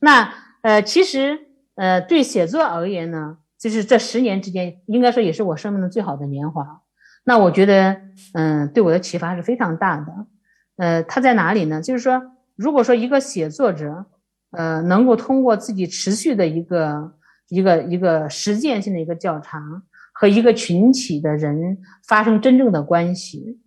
[0.00, 0.32] 那
[0.62, 1.38] 呃，其实
[1.74, 6.82] 呃，对写作而言呢，就是这十年之间，应该说也是我生命的最好的年华。
[7.24, 8.00] 那我觉得，
[8.34, 10.26] 嗯，对我的启发是非常大的。
[10.76, 11.82] 呃，它在哪里呢？
[11.82, 12.22] 就是说，
[12.56, 14.06] 如果说一个写作者，
[14.50, 17.12] 呃，能够通过自己持续的一个
[17.48, 19.60] 一个一个实践性的一个调查，
[20.12, 23.60] 和一个群体的人发生真正的关系，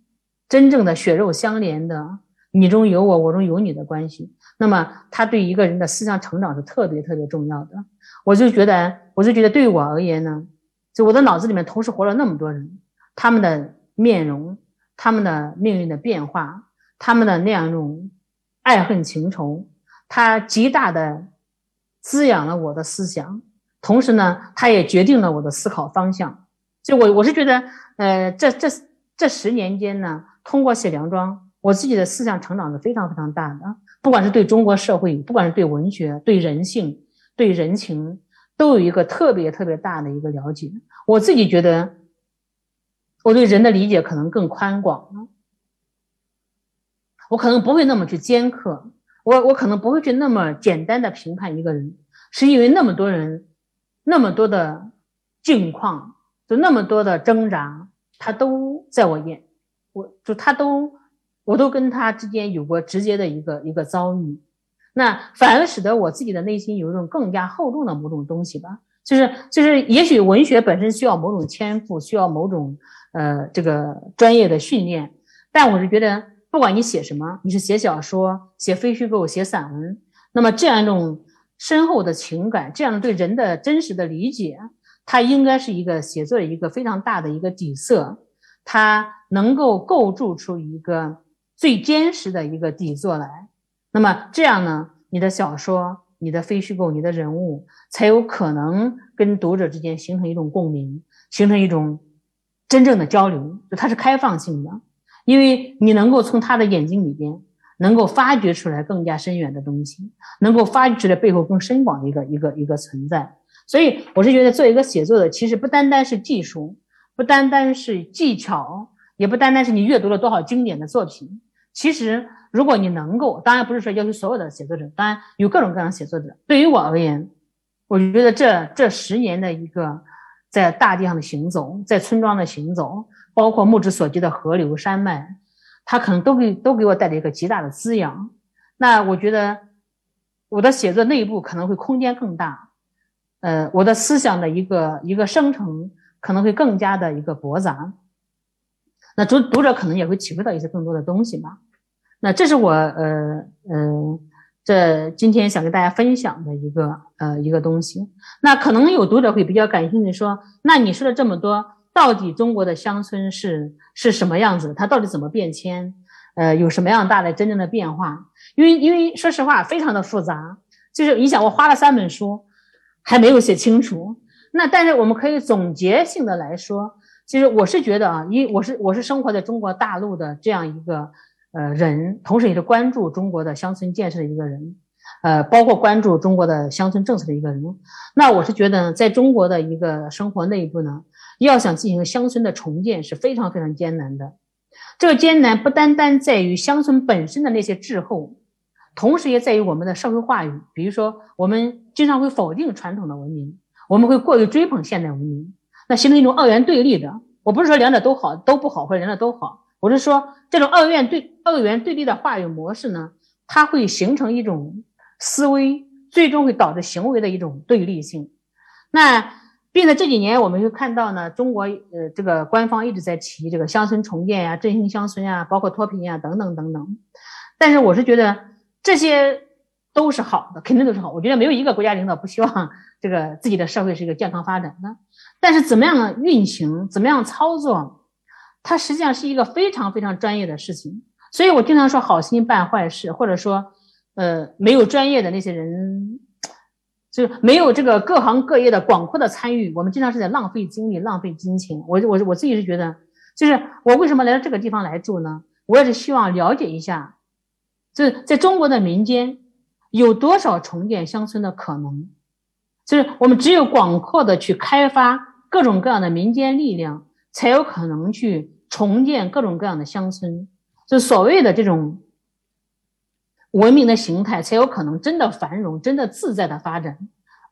[0.48, 2.18] 真正的血肉相连的
[2.50, 7.84] 你中有我，我中有你的关系，那么他对一个人的思想成长是特别特别重要的。
[8.24, 10.46] 我就觉得，我就觉得对于我而言呢，
[10.94, 12.78] 就我的脑子里面同时活了那么多人。
[13.16, 14.56] 他们的面容，
[14.96, 18.12] 他们的命运的变化，他们的那样一种
[18.62, 19.66] 爱恨情仇，
[20.08, 21.26] 它极大的
[22.00, 23.42] 滋养了我的思想，
[23.80, 26.46] 同时呢，它也决定了我的思考方向。
[26.84, 27.64] 就我我是觉得，
[27.96, 28.68] 呃，这这
[29.16, 33.76] 这十年间呢，通过写梁庄，我自己的思想成长是非常非常大的。
[34.02, 38.20] 不管是对中国社会，不管是对文学、对人性、对人情，
[38.56, 40.70] 都有一个特别特别大的一个了解。
[41.06, 41.94] 我自己觉得。
[43.24, 45.28] 我对人的理解可能更宽广了，
[47.30, 48.90] 我可能不会那么去尖刻，
[49.22, 51.96] 我我可能不会去那么简单的评判一个人，
[52.32, 53.46] 是因为那么多人，
[54.02, 54.90] 那么多的
[55.40, 56.16] 境况，
[56.48, 59.44] 就那么多的挣扎，他都在我眼，
[59.92, 60.92] 我就他都，
[61.44, 64.40] 我都跟他之间有过直接的一个一个遭遇，
[64.94, 72.76] 那反而使得我自己的内心有一种更加厚重的某种东西吧，就是就是，也许文学本身需要某种天赋，需要某种。
[73.14, 75.12] 呃，这个专业的训练，
[75.52, 80.00] 但我是觉得，不管你写什么，你是写小说、写非虚构、写散文，
[80.32, 81.20] 那么这样一种
[81.58, 84.56] 深厚的情感，这样对人的真实的理解，
[85.04, 88.24] 它应该是一个写作的一个非常大的一个底色，
[88.64, 91.18] 它能够构筑出一个
[91.62, 93.28] 最坚实的一个底座来。
[93.92, 102.00] 那么这样呢，你的小说、你的非虚构、你的人物，才有可能跟读者之间形成一种共鸣，形成一种。
[102.68, 104.70] 真正的交流，就它是开放性的，
[105.24, 107.30] 因为你能够从他的眼睛里边，
[107.78, 110.10] 能够发掘出来更加深远的东西，
[110.40, 113.36] 能够发掘出来背后更深广的一个一个一个存在。
[113.68, 116.78] 所以，我是觉得做一个写作的，其实不单单是技术，
[117.14, 118.88] 不单单是技巧，
[119.18, 121.42] 也不单单是你阅读了多少经典的作品。
[121.72, 126.36] 其实，如果你能够，当然不是说要求所有的写作者，当然有各种各样的写作者。
[126.46, 127.30] 对于我而言，
[127.86, 130.02] 我觉得这这十年的一个。
[130.52, 135.36] 在大地上的行走，在村庄的行走，包括目之所及的河流山脉，
[135.82, 138.28] 它可能都给都给我带来一个极大的滋养。
[138.76, 139.58] 那我觉得
[140.50, 142.68] 我的写作内部可能会空间更大，
[143.40, 145.90] 呃，我的思想的一个一个生成
[146.20, 147.94] 可能会更加的一个驳杂。
[149.16, 151.58] 那读读者可能也会体会到一些更多的东西吧。
[152.20, 154.18] 那这是我呃嗯。
[154.64, 158.12] 这今天想跟大家分享的一个呃一个东西，
[158.42, 164.72] 那可能有读者会比较感兴趣，说那你说了这么多，到底中国的乡村是是什么样子？
[164.72, 165.92] 它到底怎么变迁？
[166.36, 168.16] 呃，有什么样大的真正的变化？
[168.54, 170.58] 因为因为说实话，非常的复杂。
[170.94, 172.44] 就是你想，我花了三本书，
[173.02, 174.20] 还没有写清楚。
[174.52, 177.00] 那但是我们可以总结性的来说，
[177.32, 181.10] 其实我是觉得啊，因我是我是生活在中国大陆的这样一个。
[181.54, 184.76] 呃，人同时也是关注中国的乡村建设的一个人，
[185.22, 187.62] 呃，包括关注中国的乡村政策的一个人。
[188.14, 191.02] 那我是觉得，在中国的一个生活内部呢，
[191.38, 194.32] 要想进行乡村的重建是非常非常艰难的。
[194.98, 198.34] 这个艰难不单单在于乡村本身的那些滞后，
[198.94, 200.58] 同时也在于我们的社会话语。
[200.72, 203.58] 比如说，我们经常会否定传统的文明，
[203.90, 205.54] 我们会过于追捧现代文明，
[205.96, 207.20] 形成一种二元对立的。
[207.42, 209.64] 我不是说两者都好都不好，或者两者都好。
[209.80, 213.10] 我是说，这种二元对二元对立的话语模式呢，
[213.48, 214.84] 它会形成一种
[215.18, 218.30] 思维，最终会导致行为的一种对立性。
[218.92, 219.34] 那
[219.72, 226.98] 并且这几年我们就看到呢，中国呃这个官方一直在提这个乡村重建呀、振兴乡村呀、包括脱贫呀等等等等。
[227.58, 228.36] 但是我是觉得
[228.82, 229.40] 这些
[229.92, 231.10] 都是好的，肯定都是好。
[231.10, 232.70] 我觉得没有一个国家领导不希望
[233.00, 234.96] 这个自己的社会是一个健康发展的。
[235.42, 238.06] 但是怎么样运行，怎么样操作？
[238.62, 241.02] 它实际上是一个非常非常专业的事情，
[241.32, 243.72] 所以我经常说好心办坏事，或者说，
[244.14, 246.20] 呃，没有专业的那些人，
[247.10, 251.76] 就没有这个各行各业的广阔的参与，我们经常是在浪费精力、浪费金钱。
[251.88, 252.94] 我我我自己是觉得，
[253.36, 255.42] 就是我为什么来到这个地方来住呢？
[255.66, 257.16] 我也是希望了解一下，
[257.92, 259.38] 就是在中国的民间
[259.90, 262.08] 有多少重建乡村的可能，
[262.86, 267.06] 就是我们只有广阔的去开发各种各样的民间力量。
[267.34, 270.46] 才有可能去重建各种各样的乡村，
[270.86, 272.02] 就所谓的这种
[273.52, 276.98] 文明的形态才有可能真的繁荣、真的自在的发展，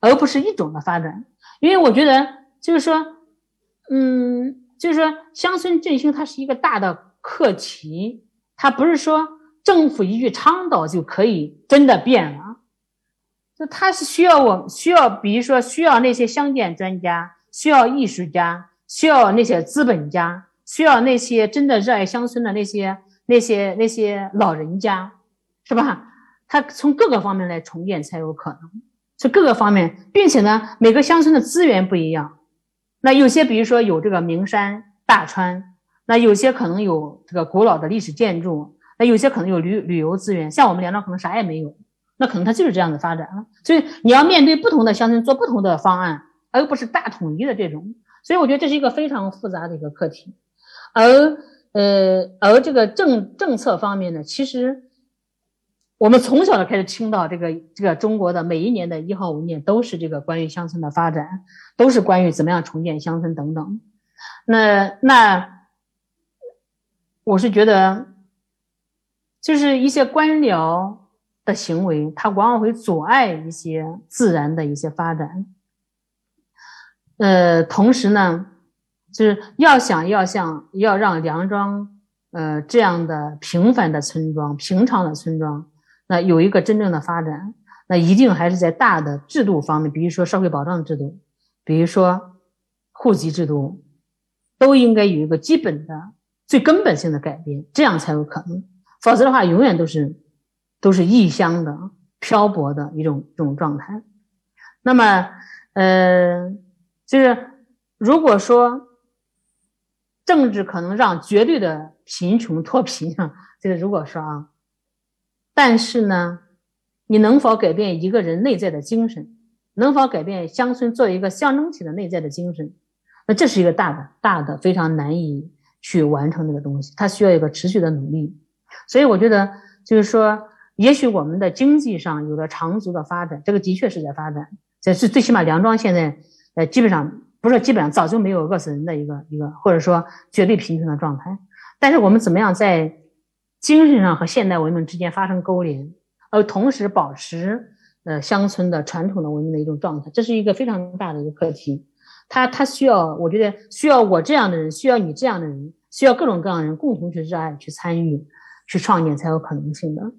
[0.00, 1.24] 而不是一种的发展。
[1.60, 2.28] 因为我觉得，
[2.60, 3.06] 就是说，
[3.90, 8.26] 嗯，就是说，乡村振兴它是一个大的课题，
[8.58, 9.26] 它不是说
[9.64, 12.58] 政府一句倡导就可以真的变了。
[13.56, 25.12] 就它是需要我需要，比如说需要那些乡建专家，需要艺术家，需要那些资本家，需要那些真的热爱乡村的那些那些那些老人家。
[25.62, 26.08] 是吧？
[26.48, 28.82] 他从各个方面来重建才有可能，
[29.20, 32.38] 是各个方面，并且呢，每个乡村的资源不一样。
[33.02, 35.62] 那有些，比如说有这个名山大川，
[36.06, 40.50] 那有些可能有这个古老的历史建筑，那有些可能有旅旅游资源。
[40.50, 41.76] 像我们梁庄可能啥也没有，
[42.16, 43.46] 那可能它就是这样的发展了。
[43.62, 47.94] 所以你要面对不同的乡村做不同的方案，而不是大统一的这种。
[48.22, 50.34] 所以我觉得这是一个非常复杂的一个课题。
[50.92, 51.38] 而
[51.72, 54.84] 呃，而这个政政策方面呢，其实。
[56.00, 61.44] 我们从小就开始听到这个这个中国的每一年的一号文件都是这个关于乡村的发展，
[61.76, 63.82] 都是关于怎么样重建乡村等等。
[64.46, 65.66] 那那
[67.22, 68.06] 我是觉得，
[69.42, 70.96] 就是一些官僚
[71.44, 75.44] 的行为，它往往会阻碍一些自然的一些发展。
[77.20, 78.46] 呃，同时呢，
[79.12, 82.00] 就是要想要像要让梁庄
[82.32, 85.70] 呃这样的平凡的村庄、平常的村庄。
[86.08, 87.54] 那有一个真正的发展，
[87.88, 91.20] 那一定还是在大的制度方面，比如说社会保障制度，
[91.62, 92.38] 比如说
[92.90, 93.84] 户籍制度，
[94.58, 96.12] 都应该有一个基本的、
[96.46, 98.64] 最根本性的改变，这样才有可能。
[99.02, 100.16] 否则的话，永远都是
[100.80, 101.76] 都是异乡的、
[102.18, 104.02] 漂泊的一种这种状态。
[104.82, 105.28] 那么，
[105.74, 106.50] 呃，
[107.10, 107.50] 就是
[107.98, 108.86] 如果说
[110.24, 114.50] 政治可能让绝对的贫穷脱贫啊，就是如果说啊。
[115.52, 116.38] 但是呢，
[117.08, 119.36] 你能否改变一个人内在的精神？
[119.74, 122.72] 能否改变乡村做一个象征体的内在的精神？
[123.26, 128.38] 那这是一个大的、大的、非常难以去完成这个东西，它需要一个持续的努力。
[128.86, 129.52] 所以我觉得，
[129.84, 134.48] 就是说，也许我们的经济上有了长足的发展，这个的确是在发展。
[134.80, 136.18] 这是最起码梁庄现在，
[136.54, 141.38] 呃，基本上不是基本上早就没有饿死人的一个一个，或者说绝对贫穷的状态。
[141.78, 142.96] 但是我们怎么样在？
[143.60, 145.92] 精神上和现代文明之间发生勾连，
[146.30, 147.74] 而同时保持
[148.04, 151.86] 呃乡村的传统的文明的一种状态，这是一个非常大的一个课题。
[152.26, 158.26] 它它需要，我觉得需要我这样的人，需要你这样的人，需要各种各样的人共同去热爱、去参与、
[158.66, 160.10] 去创建，才有可能性的。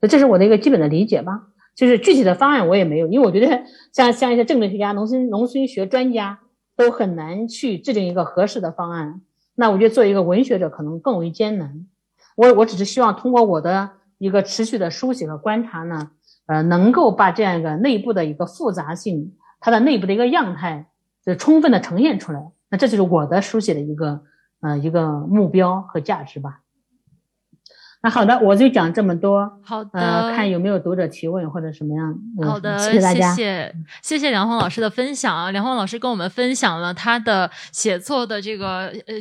[0.00, 1.40] 那这是我的一个基本的理解吧。
[1.78, 6.40] 就是具体的方案我也没有，因为我觉得像像一些政治学家、农村农村学专家
[6.76, 9.20] 都很难去制定一个合适的方案。
[9.54, 11.86] 那我觉得做一个文学者可能更为艰难。
[12.34, 16.10] 我我只是希望通过我的一个持续的书写和观察呢，
[16.46, 20.88] 呃，能够把这样一个内部的一个复杂性，它的内部的一个样态，
[21.24, 22.50] 就充分的呈现出来。
[22.70, 24.22] 那这就是我的书写的一个
[24.62, 26.62] 呃一个目标和价值吧。
[28.02, 29.60] 那好的，我就讲这么多。
[29.62, 32.14] 好的，看有没有读者提问或者什么样。
[32.46, 35.50] 好的，谢谢大家，谢谢谢谢梁红老师的分享啊！
[35.50, 39.14] 梁红老师跟我们分享了他的写作的这个呃。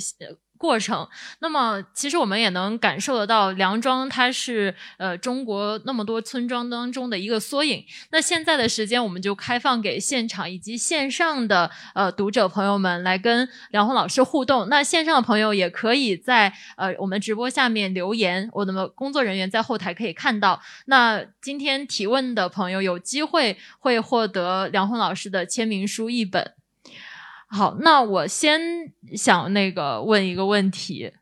[0.58, 1.08] 过程，
[1.40, 7.86] 那么其实我们也能感受得到，梁庄它是呃中国那么多村庄当中的一个缩影。
[8.12, 14.68] 那现在的时间，我们就开放给现场以及线上的呃读者朋友们来跟梁红老师互动。
[14.70, 20.60] 那线上的朋友也可以在呃我们直播下面留言，我的工作人员在后台可以看到。
[20.88, 26.57] 那今天提问的朋友有机会会获得梁红老师的签名书一本。
[27.50, 28.60] 好，那我先
[29.16, 31.14] 想那个问一个问题，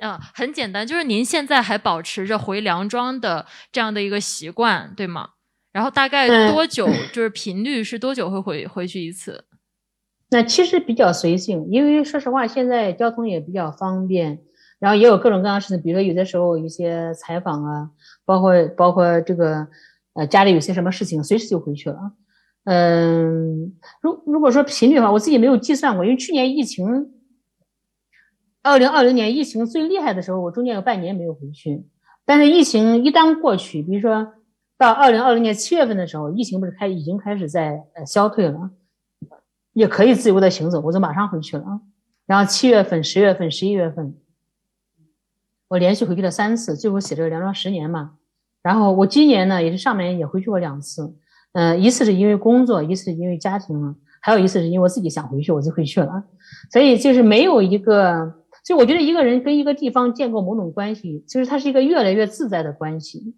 [0.00, 5.30] 呃，很简单，就是您现在还保持着回梁庄的这样的一个习惯，对吗？
[5.72, 9.46] 然后大概多久，就是频率是多久会回回去一次？
[10.30, 14.40] 那其实比较随性，因为说实话，现在交通也比较方便，
[14.78, 17.90] 然后也有各种各样的事情，比如说有的时候一些采访啊，
[18.24, 19.66] 包括包括这个
[20.12, 22.12] 呃家里有些什么事情，随时就回去了。
[22.64, 27.12] 嗯，如如果说频率的话，我自己没有计算过，因为去年疫情，
[28.62, 31.84] 二零二零年疫情最厉害的时候，我中间有半年没有回去。
[32.24, 34.32] 但是疫情一旦过去，比如说
[34.78, 38.70] 到二零二零年七月份的时候，疫情不是开已经开始在呃消退了，
[39.74, 41.80] 也可以自由的行走，我就马上回去了啊。
[42.24, 44.16] 然后七月份、十月份、十一月份，
[45.68, 48.16] 我连续回去了三次，最后写这个《梁庄十年》嘛。
[48.62, 51.14] 然后我今年呢，也是上面也回去过两次。
[51.54, 56.22] 嗯，一次是因为工作，一次是因为家庭，还有一次是因为我自己想回去，我就回去了。
[56.70, 58.34] 所以就是没有一个，
[58.64, 63.34] 所以我觉得一个人跟一个地方建构某种关系，就是它是一个越来越自在的关系。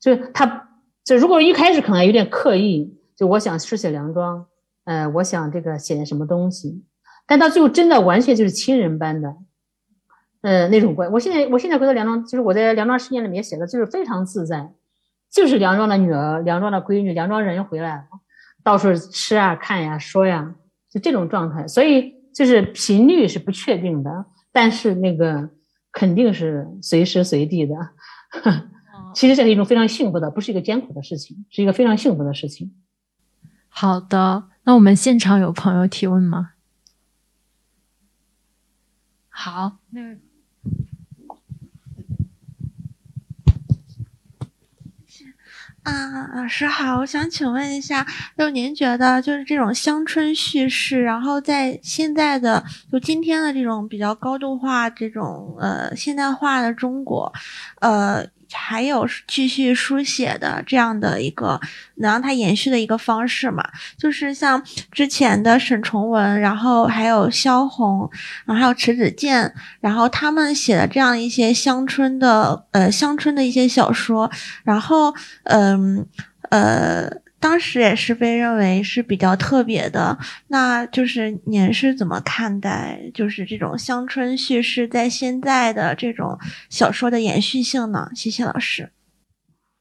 [0.00, 0.68] 就是他，
[1.04, 4.46] 就如果一开始可能有点刻意，就我想书写梁庄，
[4.84, 6.84] 呃，我想这个写点什么东西，
[7.26, 9.34] 但到最后真的完全就是亲人般的，
[10.42, 11.10] 呃，那种关。
[11.10, 14.72] 我现在我现在回到梁庄，就是我在梁庄事件里面写的，就是非常自在，
[15.30, 18.04] 就是梁庄的女儿、梁庄的闺女、梁庄人回来了，
[18.62, 20.54] 到处吃啊、看呀、说呀，
[20.90, 21.66] 就这种状态。
[21.68, 25.50] 所以就是频率是不确定的，但是那个
[25.92, 27.74] 肯定是随时随地的。
[29.14, 32.74] 其实这是一种非常幸福的，不是一个艰苦的事情，是一个非常幸福的事情。
[33.68, 36.52] 好的，那我们现场有朋友提问吗？
[39.28, 40.00] 好，那
[45.88, 57.32] 啊，老师好，我想请问一下，就您觉得就是这种乡村叙事，然后在现在的就今天的这种比较高度化、这种呃现代化的中国，
[57.80, 58.26] 呃。
[58.52, 61.60] 还有继续书写的这样的一个
[61.96, 63.62] 能让它延续的一个方式嘛？
[63.96, 68.10] 就是像之前的沈从文，然后还有萧红，
[68.44, 74.30] 然后还有迟子建，然后他们写的这样一些乡村的呃乡村的一些小说，
[74.64, 75.14] 然后
[75.44, 76.06] 嗯
[76.50, 77.10] 呃。
[77.40, 80.18] 当时也是被认为是比较特别的，
[80.48, 88.10] 那就是您是怎么看待，就是这种乡村叙事在现在的这种小说的延续性呢？
[88.14, 88.90] 谢谢老师。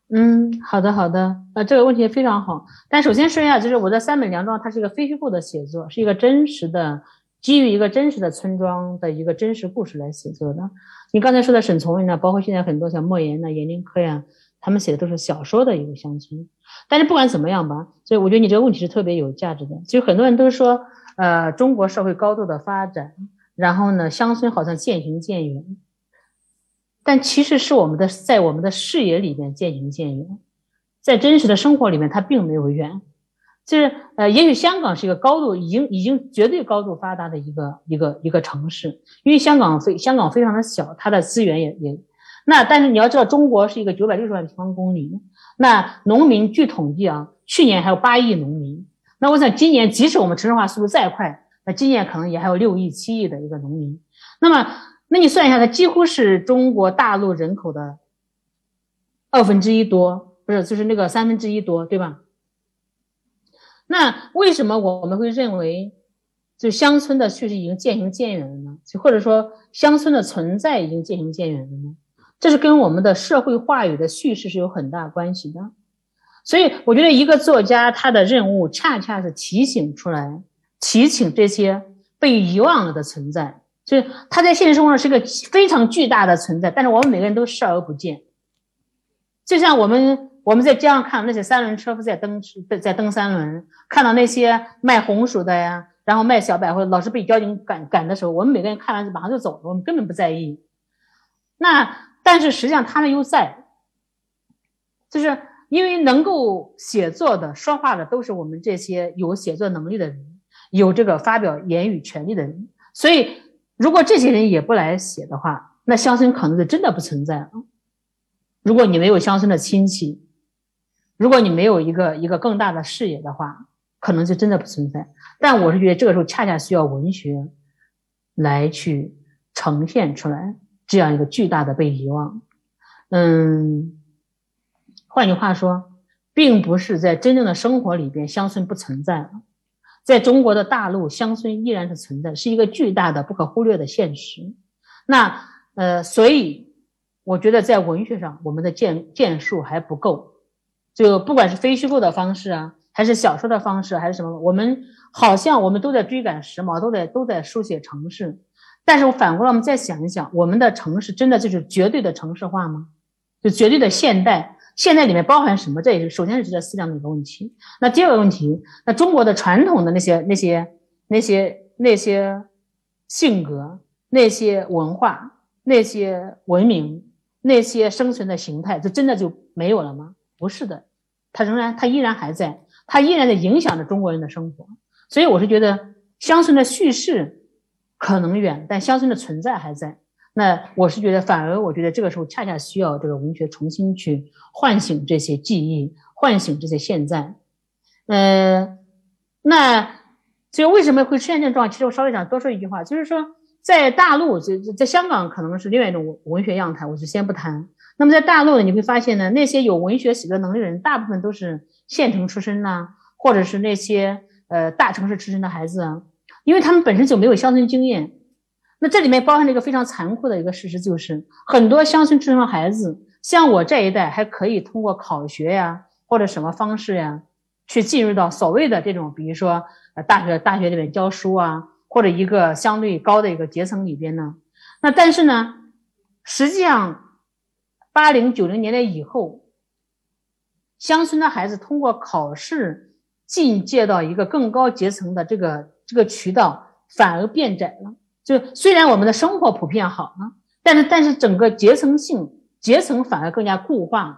[0.09, 2.65] 嗯，好的好的，呃，这个问题非常好。
[2.87, 7.01] 但首先说一下，就是我的三本梁庄，它是一个非虚构的写作，是一个真实的，
[7.41, 10.69] 基于一个真实的村庄的一个真实故事来写作的。
[11.11, 14.23] 你刚才说的沈从文呢，包括现在很多像莫言呐、阎连科呀，
[14.59, 16.47] 他们写的都是小说的一个乡村。
[16.89, 19.75] 但是不管怎么样吧，所以我觉得你这个问题是特别有价值的。
[19.85, 20.81] 其实很多人都说，
[21.15, 23.13] 呃，中国社会高度的发展，
[23.55, 25.63] 然后呢，乡村好像渐行渐远。
[27.03, 30.37] 但其实是我们的在我们的视野里面渐行渐远，
[31.01, 33.01] 在真实的生活里面它并没有远。
[33.65, 41.97] 就是呃，也许香港是一个高度已经已经绝对高度发达的一个一个一个城市，因为香港非香港非常的小，它的资源也也。
[42.49, 45.19] 那但是你要知道，中国是一个九百六十万平方公里。
[45.57, 48.87] 那农民据统计啊，去年还有八亿农民。
[49.19, 53.99] 那我想今年即使我们城市化速度再快，那今年可能也还有六亿、七亿的一个农民。
[54.39, 54.65] 那么，
[55.09, 57.97] 那你算一下，它几乎是中国大陆人口的
[59.29, 62.21] 二分之一多，不是，就是那个三分之一多，对吧？
[63.87, 65.93] 那为什么我们会认为，
[66.57, 68.77] 就乡村的确实已经渐行渐远了呢？
[68.85, 71.95] 就或者说，乡村的存在已经渐行渐远了呢？
[72.39, 75.59] 这是跟我们的社会话语的叙事是有很大关系的，
[76.43, 80.39] 所以我觉得一个作家他的任务恰恰是提醒出来、
[80.79, 81.81] 提醒这些
[82.19, 85.19] 被遗忘了的存在，就是他在现实生活中是个
[85.51, 88.21] 非常巨大的存在，但是我们每个人都视而不见。
[89.43, 92.39] 就像我们我们在街上看那些三轮车夫在蹬
[92.69, 100.61] 在在蹬三轮，看到那些卖红薯的呀，然后卖小百货老是被交警赶赶的时候，我们每个人看完马上就走了，我们根本不在意。
[101.57, 102.06] 那。
[102.27, 103.63] 但是实际上，他们又在，
[105.09, 112.67] 就是因为能够写作的、说话的，都是我们这些有写作能力的人，有这个发表言语权利的人。
[112.93, 113.41] 所以，
[113.77, 117.49] 如果这些人也不来写的话，那乡村可能就真的不存在了。
[118.61, 120.21] 如果你没有乡村的亲戚，
[121.15, 123.69] 如果你没有一个一个更大的视野的话，
[124.01, 125.07] 可能就真的不存在。
[125.39, 127.47] 但我是觉得这个时候恰恰需要文学
[128.35, 129.15] 来去
[129.53, 130.57] 呈现出来。
[130.87, 132.41] 这样一个巨大的被遗忘，
[133.09, 133.99] 嗯，
[135.07, 135.91] 换句话说，
[136.33, 139.31] 并不是在真正的生活里边乡村不存在了，
[140.03, 144.53] 在中国的大陆，乡村依然是存在，是一个巨大的不可忽略的现实。
[145.05, 145.41] 那
[145.75, 146.73] 呃，所以
[147.23, 150.35] 我觉得在文学上，我们的建建树还不够。
[150.93, 158.39] 就不管是非虚构的方式啊，还是小说的方式，还是什么，我们好像我们都在追赶时髦，都在都在书写城市。
[158.87, 162.87] 但是我反过来，我们再想一想，我们的城市真的就是绝对的城市化吗？
[163.41, 164.57] 就绝对的现代？
[164.77, 165.81] 现代里面包含什么？
[165.81, 167.53] 这也是首先是这思想的一个问题。
[167.81, 170.65] 那第二个问题，那中国的传统的那些那些
[171.09, 172.41] 那些那些
[173.09, 175.33] 性格、那些文化、
[175.65, 180.15] 那些文明、那些生存的形态，就真的就没有了吗？
[180.39, 180.85] 不是的，
[181.33, 184.65] 它仍然，它依然还在，它依然在影响着中国人的生活。
[185.09, 185.77] 所以我是觉得
[186.19, 187.36] 乡村的叙事。
[187.97, 189.97] 可能远，但乡村的存在还在。
[190.33, 197.33] 那我是觉得，反而我觉得这个时候恰恰需要这个文学重新去唤醒这些记忆，唤醒这些现在。
[198.05, 198.77] 嗯，
[199.41, 199.95] 那
[200.51, 201.71] 就为什么会出现这种状况？
[201.71, 203.25] 其实我稍微想多说一句话，就是说，
[203.63, 207.67] 在大陆，在在香港可能是另外一种文学样态，我就先不谈。
[207.97, 216.03] 那么在大陆呢，你会发现呢，那些有文学写作能力的人，大部分都是县城出身呐，或者是那些呃大城市出身的孩子啊，
[216.47, 218.09] 因为他们本身就没有乡村经验。
[218.79, 227.23] 那这里面包含了一个非常残酷的一个事实，就是很多乡村出生的孩子，像我这一代，还可以通过考学呀，或者什么方式呀，
[227.67, 234.35] 去进入到所谓的这种，比如说呃大学大学里面教书啊，或者一个相对高的一个阶层里边呢。
[234.81, 235.53] 那但是呢，
[236.23, 237.19] 实际上
[237.91, 239.43] 八零九零年代以后，
[240.79, 247.95] 乡村的孩子通过考试进阶到一个更高阶层的这个这个渠道反而变窄了。
[248.23, 252.29] 就虽然我们的生活普遍好了，但是但是整个阶层性
[252.59, 254.17] 阶层反而更加固化了，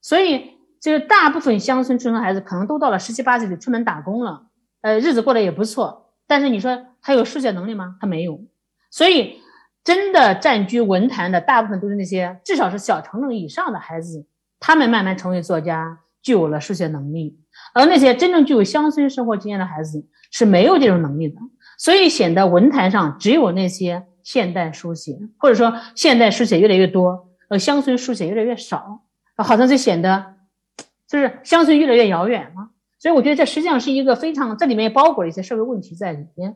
[0.00, 4.46] 所以就是大部分乡村出生孩子可能都到了十七八岁就出门打工了，
[4.82, 6.12] 呃，日子过得也不错。
[6.28, 7.96] 但是你说他有数学能力吗？
[8.00, 8.40] 他没有。
[8.88, 9.40] 所以
[9.82, 14.26] 真的占据文坛的大部分都是那些至少是小城镇以上的孩子，
[14.60, 17.38] 他们慢慢成为作家，具有了数学能力，
[17.74, 21.36] 而那些真正具有乡村生活经验的孩子是没有这种能力的。
[21.78, 29.02] 所以显得文坛上只有那些现代书写，或者说现代书写越来越多，呃，乡村书写越来越少，
[29.36, 30.34] 好像就显得
[31.08, 32.70] 就是乡村越来越遥远了。
[32.98, 36.54] 所以我觉得这实际上是一个非常，这里面包裹了一些社会问题在里边，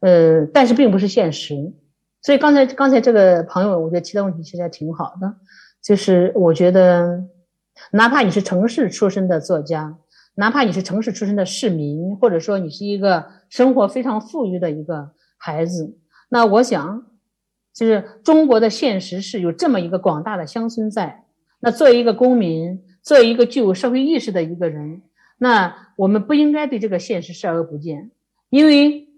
[0.00, 1.74] 呃，但是并不是现实。
[2.22, 5.34] 所以刚才刚才这个朋友，我觉得提的问题其实还挺好的，
[5.82, 7.22] 就是我觉得
[7.92, 9.96] 哪怕你是城市出身的作家。
[10.34, 15.98] 哪怕你是城市出身的市民，或者说你是一个生活非常富裕的一个孩子，
[16.30, 17.06] 那我想，
[17.74, 21.26] 就是中国的现实是有这么一个广大的乡村在。
[21.60, 25.02] 那作为一个公民，作为一个具有社会意识的一个人，
[25.36, 28.10] 那我们不应该对这个现实视而不见，
[28.48, 29.08] 因为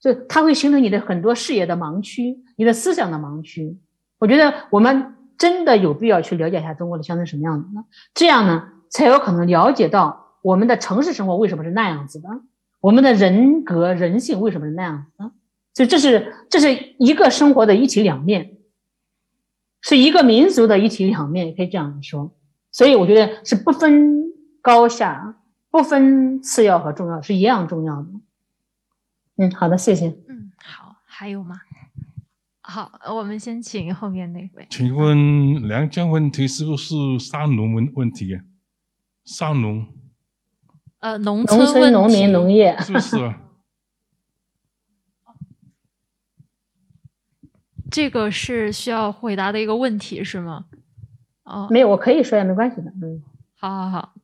[0.00, 3.78] 就它会形成你的很多视野的盲区，你的思想的盲区。
[4.18, 7.86] 我觉得我们真的有必要去了解一下中国的乡村什么样子呢？
[8.12, 10.36] 这样呢，才有可能了解到。
[10.42, 12.28] 我们的城市生活为什么是那样子的？
[12.80, 15.32] 我们的人格人性为什么是那样子的？
[15.74, 18.58] 所以这是这是一个生活的一体两面，
[19.80, 22.36] 是一个民族的一体两面，也可以这样说。
[22.70, 24.24] 所以我觉得是不分
[24.60, 25.36] 高下，
[25.70, 28.08] 不分次要和重要，是一样重要的。
[29.36, 30.08] 嗯，好的，谢谢。
[30.28, 31.56] 嗯，好，还有吗？
[32.70, 34.64] 好，我们先请后面那位。
[34.70, 38.38] 请问梁江问题是不是三农问问题？
[39.24, 39.88] 三农。
[41.00, 43.16] 呃，农村、农民、农业，是不是？
[47.90, 50.66] 这个是需要回答的一个问题，是吗？
[51.42, 52.92] 哦，没有，我可以说也没关系的。
[53.02, 53.20] 嗯，
[53.58, 54.14] 好好好。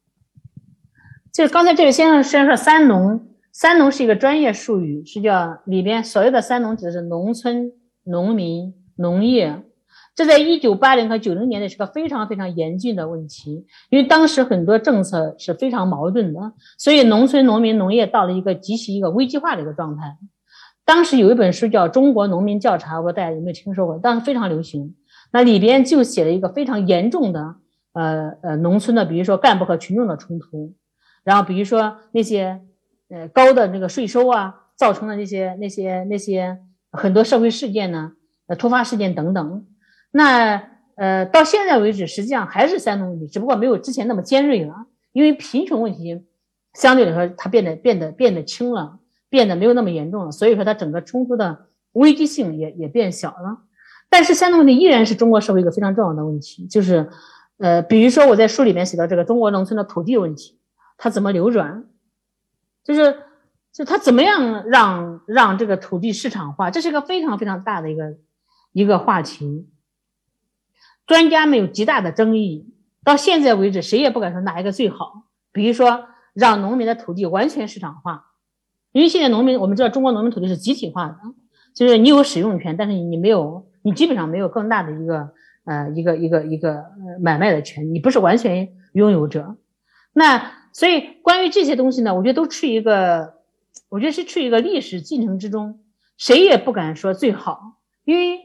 [1.33, 7.73] 就是刚才这位先生虽然说“三农”，“三农”是一个专业术语，是叫里边所有的“三农”指的是农村、
[8.07, 9.63] 农民、农业。
[10.15, 20.17] 这在一九八零和九零年代是个非常非常严峻的问题，因为当时很多政策是非常矛盾的，所以农村、农民、农业到了一个极其一个危机化的一个状态。
[20.87, 23.99] 当时有一本书叫《中国农民调查》，我不知道大家有没有听说过？
[23.99, 24.95] 当时非常流行。
[25.33, 27.57] 那里边就写了一个非常严重的，
[27.93, 30.73] 呃呃，农村的，比如说干部和群众的冲突，
[31.25, 32.61] 然后比如说那些，
[33.11, 36.57] 呃，高的那个税收啊，造成的那些那些那些
[36.97, 38.13] 很多社会事件呢，
[38.47, 39.67] 呃，突发事件等等。
[40.11, 44.87] 那呃，到现在为止，实际上还是三农问题，只不过没有之前那么尖锐了。
[45.13, 46.27] 因为贫穷问题
[46.75, 50.31] 相对来说，它变得变得变得轻了，变得没有那么严重了。
[50.31, 53.63] 所以说，它整个冲突的危机性也也变小了。
[54.09, 56.67] 但是，三农问题依然是中国社会一个非常重要的问题。
[56.67, 57.09] 就是
[57.59, 60.59] 呃，比如说我在书里面写到这个中国农村的土地问题，
[60.99, 61.85] 它怎么流转？
[62.85, 63.17] 就是
[63.77, 66.71] 就它怎么样让让这个土地市场化？
[66.71, 68.17] 这是一个非常非常大的一个
[68.73, 69.69] 一个话题。
[71.07, 72.73] 专家们有极大的争议，
[73.05, 75.25] 到现在为止，谁也不敢说哪一个最好。
[75.53, 78.25] 比如说，让农民的土地完全市场化，
[78.93, 81.19] 因为现在农民，我们知道中国农民土地是集体化的，
[81.75, 85.33] 就是你有使用权，但是你没有，你基本上没有更大的一个
[85.67, 89.59] 呃一个一个一个呃买卖的权，你不是完全拥有者。
[90.15, 93.35] 那所以关于这些东西呢，我觉得都是一个，
[93.89, 95.81] 我觉得是处于一个历史进程之中，
[96.17, 97.81] 谁也不敢说最好。
[98.05, 98.41] 因为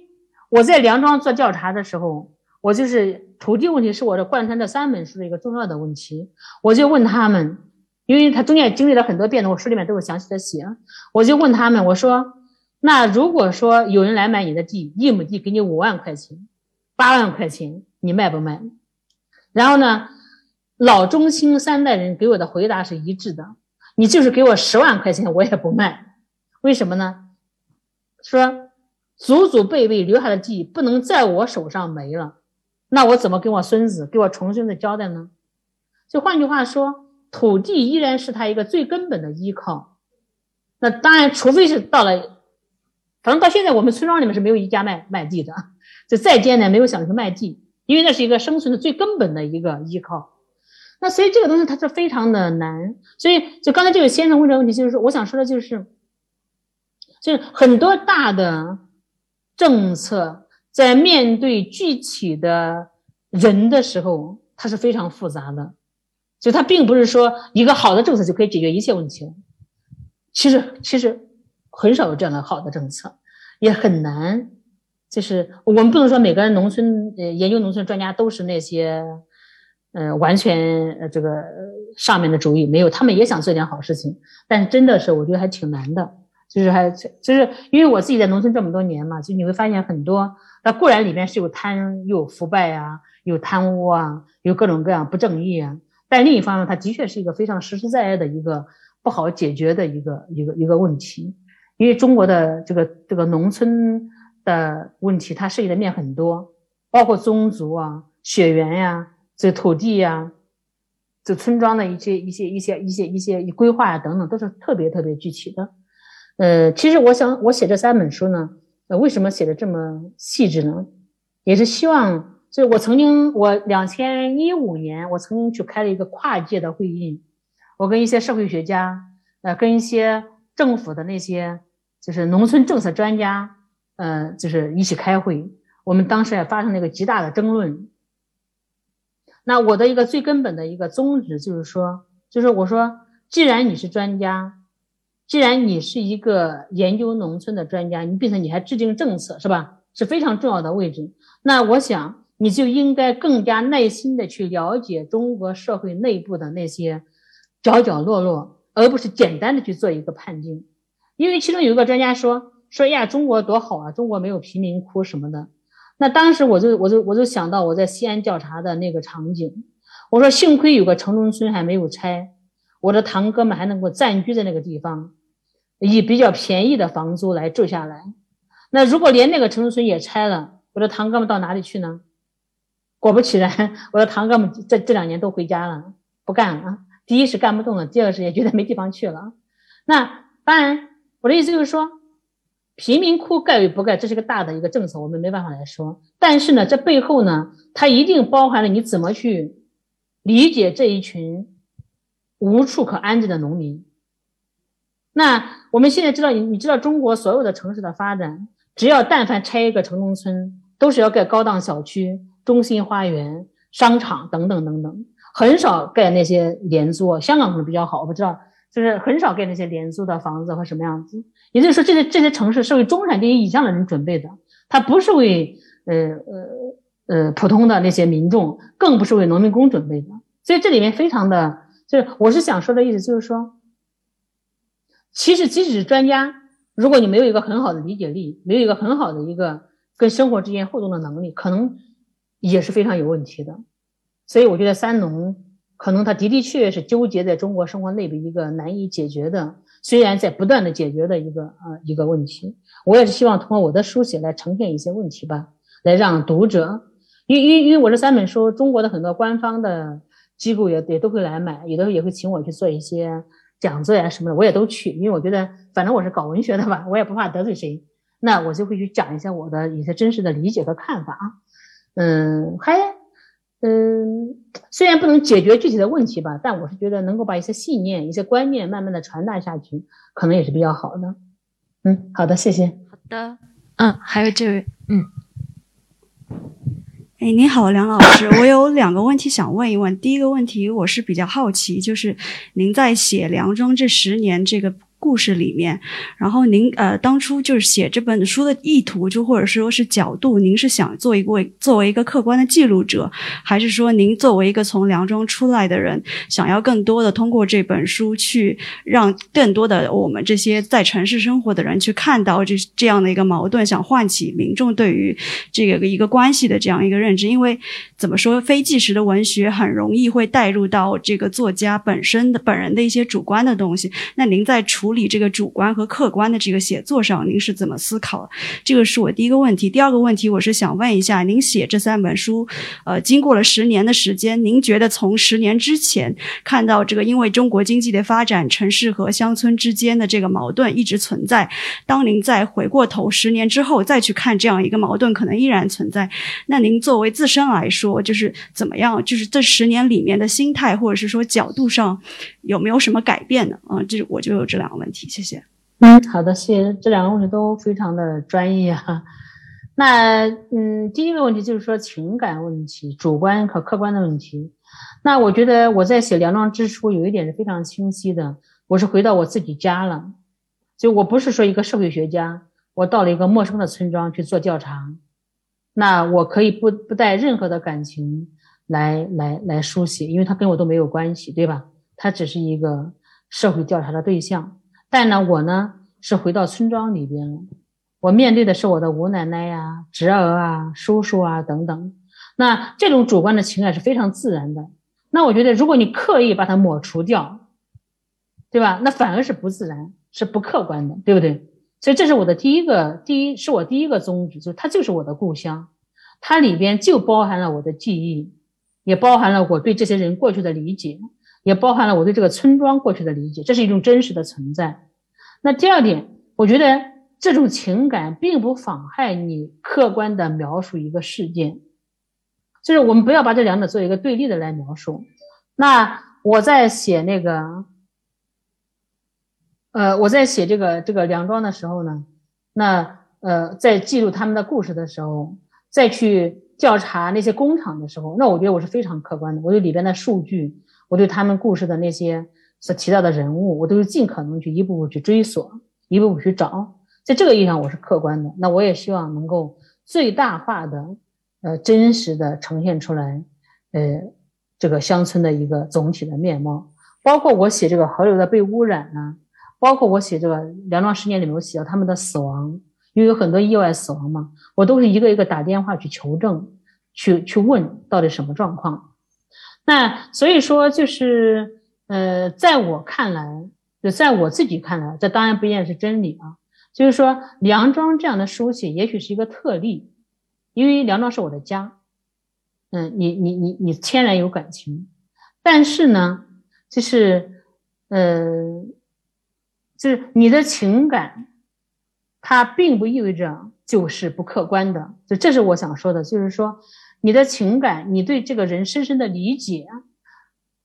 [0.49, 2.31] 我在梁庄做调查的时候。
[2.61, 6.29] 我就是土地问题是我的贯穿这三本书的一个重要的问题，
[6.61, 7.57] 我就问他们，
[8.05, 10.63] 因为他中间经历了很多变动，我书里面都有详细的写。
[11.11, 12.33] 我就问他们，我说，
[12.79, 16.47] 那如果说有人来买你的地，一亩地给你五万块钱，
[16.95, 18.61] 八万块钱，你卖不卖？
[19.53, 20.09] 然后呢，
[20.77, 23.55] 老中青三代人给我的回答是一致的，
[24.01, 26.15] 你就是给我十万块钱，我也不卖。
[26.61, 27.29] 为什么呢？
[28.23, 28.71] 说
[29.15, 32.39] 祖祖辈辈留下的地不能在我手上没了。
[32.89, 35.29] 那我怎么跟我孙子、给我重孙子交代呢？
[36.09, 39.99] 就换句话说，土地依然是他一个最根本的依靠。
[40.79, 42.39] 那当然，除非是到了，
[43.21, 45.53] 反正到现在我们村庄里面是没有一家卖卖地的，
[46.09, 50.40] 就再艰难没有想去卖地，因为那是一个生存的最根本的一个依靠。
[51.01, 52.95] 那所以这个东西它是非常的难。
[53.17, 55.85] 所以就刚才这位先生问这个问题，就是我想说的就是，
[57.21, 58.77] 就是很多大的
[59.57, 62.91] 政策在面对具体的
[63.29, 65.73] 人的时候，它是非常复杂的。
[66.39, 69.31] 就它并不是说一个好的政策就可以解决一切问题。
[70.33, 71.27] 其实其实
[71.69, 73.17] 很少有这样的好的政策，
[73.59, 74.49] 也很难。
[75.09, 79.03] 就是我们不能说每个人农村呃研究农村专家都是那些，
[79.93, 81.43] 呃完全呃这个
[81.97, 86.17] 上面的主意没有，他们也想做点好事情，但是真的是我觉得还挺难的。
[86.53, 95.77] 就是还就是因为我自己在农村这么多年嘛，就你会发现很多，那固然里面是有贪有腐败啊，有贪污啊，有各种各样不正义啊。
[96.09, 98.65] 但另一方面，它的确是一个非常实实在在的一个
[99.01, 101.33] 不好解决的一个一个一个问题，
[101.77, 104.09] 因为中国的这个这个农村
[104.43, 106.51] 的问题，它涉及的面很多，
[106.89, 109.07] 包括宗族啊、血缘呀、
[109.41, 110.31] 这土地呀、
[111.23, 115.73] 这村庄的一些一些一些一些一些规划呀等等，都是特别特别具体的。
[116.37, 118.51] 呃，其实我想我写这三本书呢，
[118.87, 120.85] 呃，为什么写的这么细致呢？
[121.43, 122.37] 也是希望。
[122.51, 127.23] 所以我曾经，我两千一五年，我曾经去开了一个跨界的会议，
[127.79, 129.01] 我跟一些社会学家，
[129.41, 130.23] 呃，跟一些
[130.55, 131.61] 政府的那些
[131.99, 133.55] 就是农村政策专家，
[133.95, 135.49] 呃，就是一起开会。
[135.83, 137.87] 我们当时也发生了一个极大的争论。
[139.43, 142.99] 那我的一个最根本的一个宗旨就是说，就是我说，
[143.29, 144.53] 既然你是专家，
[145.27, 149.79] 既然你是一个研究农村的专家，你并且你还制定政策，是吧？
[149.93, 151.13] 是非常重要的位置。
[151.41, 152.17] 那我想。
[152.43, 157.03] 你就应该更加耐心的去了解中国社会内部的那些
[157.61, 160.65] 角角落落，而不是简单的去做一个判定。
[161.17, 165.49] 因为其中有一个专家说说呀，中国多好啊，中国没有贫民窟什么的。
[166.01, 169.63] 那当时我就我就我就想到我在西安调查的那个场景，
[170.09, 172.31] 我说幸亏有个城中村还没有拆，
[172.81, 175.11] 我的堂哥们还能够暂居在那个地方，
[175.77, 178.01] 以比较便宜的房租来住下来。
[178.71, 182.01] 那如果连那个城中村也拆了，我的堂哥们到哪里去呢？
[182.97, 185.93] 果不其然，我的堂哥们这这两年都回家了，
[186.25, 186.79] 不干了。
[187.05, 189.33] 第一是干不动了，第二是也觉得没地方去了。
[189.85, 190.89] 那当然，
[191.21, 191.87] 我的意思就是说，
[192.81, 196.01] 贫民窟盖与不盖，这是个大的一个政策，我们没办法来说。
[196.17, 199.55] 但是呢，这背后呢，它一定包含了你怎么去
[200.23, 201.47] 理解这一群
[202.39, 203.85] 无处可安置的农民。
[205.13, 212.19] 那我们现在知道，你你知道中国所有的城市的发展，只要但凡拆一个城中村，都是要盖高档小区。
[212.43, 217.19] 中心花园、商场等等等等，很少盖那些廉租。
[217.19, 218.39] 香港可能比较好，我不知道，
[218.71, 221.23] 就是很少盖那些廉租的房子和什么样子。
[221.51, 224.29] 也就是说，这些这些城市是为中产阶级以上的人准备的，
[224.69, 230.07] 它不是为呃呃呃普通的那些民众，更不是为农民工准备的。
[230.43, 233.53] 所以这里面非常的，就是我是想说的意思，就是说，
[235.11, 236.33] 其实即使是专家，
[236.73, 239.63] 如果你没有一个很好的理解力，没有一个很好的一个
[239.97, 241.77] 跟生活之间互动的能力，可能。
[242.39, 243.59] 也是非常有问题的，
[244.25, 245.45] 所以我觉得三农
[245.81, 252.55] 可能他的的确确是纠结在中国生活内部一个难以解决的，虽然在不断的解决的一个呃一个问题。
[252.85, 255.47] 我也是希望通过我的书写来呈现一些问题吧，
[255.83, 256.83] 来让读者，
[257.25, 260.01] 因因因为我这三本书，中国的很多官方的
[260.37, 263.23] 机构也也都会来买，有的时候也会请我去做一些
[263.59, 267.83] 讲座呀什么的，我也都去，因为我觉得反正我是搞文学的吧，我也不怕得罪谁，
[268.19, 271.25] 那我就会去讲一下我的一些真实的理解和看法啊。
[271.95, 272.77] 嗯，还
[273.61, 281.15] 嗯，虽然不能解决具体的问题吧，但我是觉得能够把一些信念、一些观念慢慢的传达下去，可能也是比较好的。
[281.83, 282.67] 嗯，好的，谢谢。
[282.89, 283.37] 好的，
[283.77, 285.05] 嗯，还有这位，嗯，
[287.19, 289.99] 哎，你好，梁老师，我有两个问题想问一问。
[289.99, 292.15] 第一个问题，我是比较好奇，就是
[292.53, 294.73] 您在写梁中这十年这个。
[295.01, 295.77] 故事里面，
[296.15, 303.11] 然后您呃当初就是写这本书的意图，就或者说是角度，您是想做一个作为一个客观的记录者，
[303.43, 315.17] 还是说您作为一个从梁庄出来的人，想要更多的通过这本书去让更多的我们这些在城市生活的人去看到这这样的一个矛盾，想唤起民众对于
[315.51, 317.27] 这个一个关系的这样一个认知？
[317.27, 317.59] 因为
[317.97, 323.91] 怎么说，非纪实的文学很容易会带入到这个作家本身的本人的一些主观的东西。
[324.15, 328.29] 那您在处处理这个主观和客观的这个写作上，您是怎么思考？
[328.61, 329.69] 这个是我第一个问题。
[329.69, 332.45] 第二个问题，我是想问一下，您写这三本书，
[332.83, 341.49] 呃，经过了十年的时间，您觉得从十年之前看到这个因为中国经济的发展，城市和乡村之间的这个矛盾一直存在，
[341.85, 346.09] 当您再回过头十年之后再去看这样一个矛盾，可能依然存在。
[346.47, 349.01] 那您作为自身来说，就是怎么样？
[349.05, 351.97] 就是这十年里面的心态，或者是说角度上。
[352.41, 353.57] 有没有什么改变呢？
[353.67, 355.41] 啊，这我就有这两个问题，谢谢。
[355.79, 356.73] 嗯，好的，谢谢。
[356.81, 359.03] 这两个问题都非常的专业哈。
[359.75, 364.53] 那嗯，第一个问题就是说情感问题，主观和客观的问题。
[365.03, 370.11] 那我觉得我在写《梁庄之初》有一点是非常清晰的，我是回到我自己家了，
[370.77, 374.93] 就我不是说一个社会学家，我到了一个陌生的村庄去做调查，
[375.73, 378.27] 那我可以不不带任何的感情。
[378.67, 381.65] 来来来书写，因为他跟我都没有关系，对吧？
[381.97, 382.93] 他只是一个
[383.29, 384.60] 社会调查的对象。
[384.91, 387.39] 但呢，我呢是回到村庄里边了，
[388.01, 391.93] 我面对的是我的吴奶奶呀、侄儿啊、叔叔啊等等。
[392.35, 394.67] 那这种主观的情感是非常自然的。
[395.09, 397.47] 那我觉得，如果你刻意把它抹除掉，
[398.51, 398.81] 对吧？
[398.83, 401.47] 那反而是不自然，是不客观的，对不对？
[401.79, 405.69] 所以这是我的第一个，第一是我第一个宗旨，就是它就是我的故乡，
[406.19, 408.33] 它里边就包含了我的记忆。
[408.83, 410.99] 也包含了我对这些人过去的理解，
[411.43, 414.87] 也包含了我对这个村庄过去的理解，这是一种真实的存在。
[415.41, 416.81] 那第二点，我觉得
[417.19, 421.59] 这种情感并不妨害你客观的描述一个事件，
[422.63, 425.05] 就是我们不要把这两者做一个对立的来描述。
[425.55, 427.65] 那我在写那个，
[429.71, 432.05] 呃，我在写这个这个梁庄的时候呢，
[432.53, 435.37] 那呃，在记录他们的故事的时候，
[435.69, 436.43] 再去。
[436.61, 439.41] 调查那些工厂的时候，那我觉得我是非常客观的。
[439.41, 442.27] 我对里边的数据，我对他们故事的那些
[442.59, 445.49] 所提到的人物，我都是尽可能去一步步去追索，
[445.87, 446.75] 一步步去找。
[447.05, 448.29] 在这个意义上，我是客观的。
[448.37, 450.97] 那我也希望能够最大化的、
[451.43, 453.23] 呃，真实的呈现出来，
[453.71, 454.01] 呃，
[454.59, 456.69] 这个乡村的一个总体的面貌。
[457.01, 459.15] 包括我写这个河流的被污染呢，
[459.59, 462.59] 包括我写这个梁庄十年里面，我写到他们的死亡。
[462.93, 466.51] 因为有很多意外死亡嘛，我都是一个一个打电话去求证，
[466.93, 468.89] 去去问到底什么状况。
[469.71, 473.49] 那所以说就是，呃，在我看来，
[473.81, 476.35] 就在我自己看来，这当然不一定是真理啊。
[476.73, 479.89] 就是说，梁庄这样的书写也许是一个特例，
[480.51, 481.77] 因为梁庄是我的家，
[482.71, 484.89] 嗯，你你你你天然有感情，
[485.41, 486.25] 但是呢，
[486.69, 487.45] 就是，
[487.87, 488.65] 呃，
[489.77, 491.29] 就是你的情感。
[492.23, 496.59] 它并不意味着就是不客观的，就这是我想说的，就是说
[497.01, 499.67] 你的情感，你对这个人深深的理解，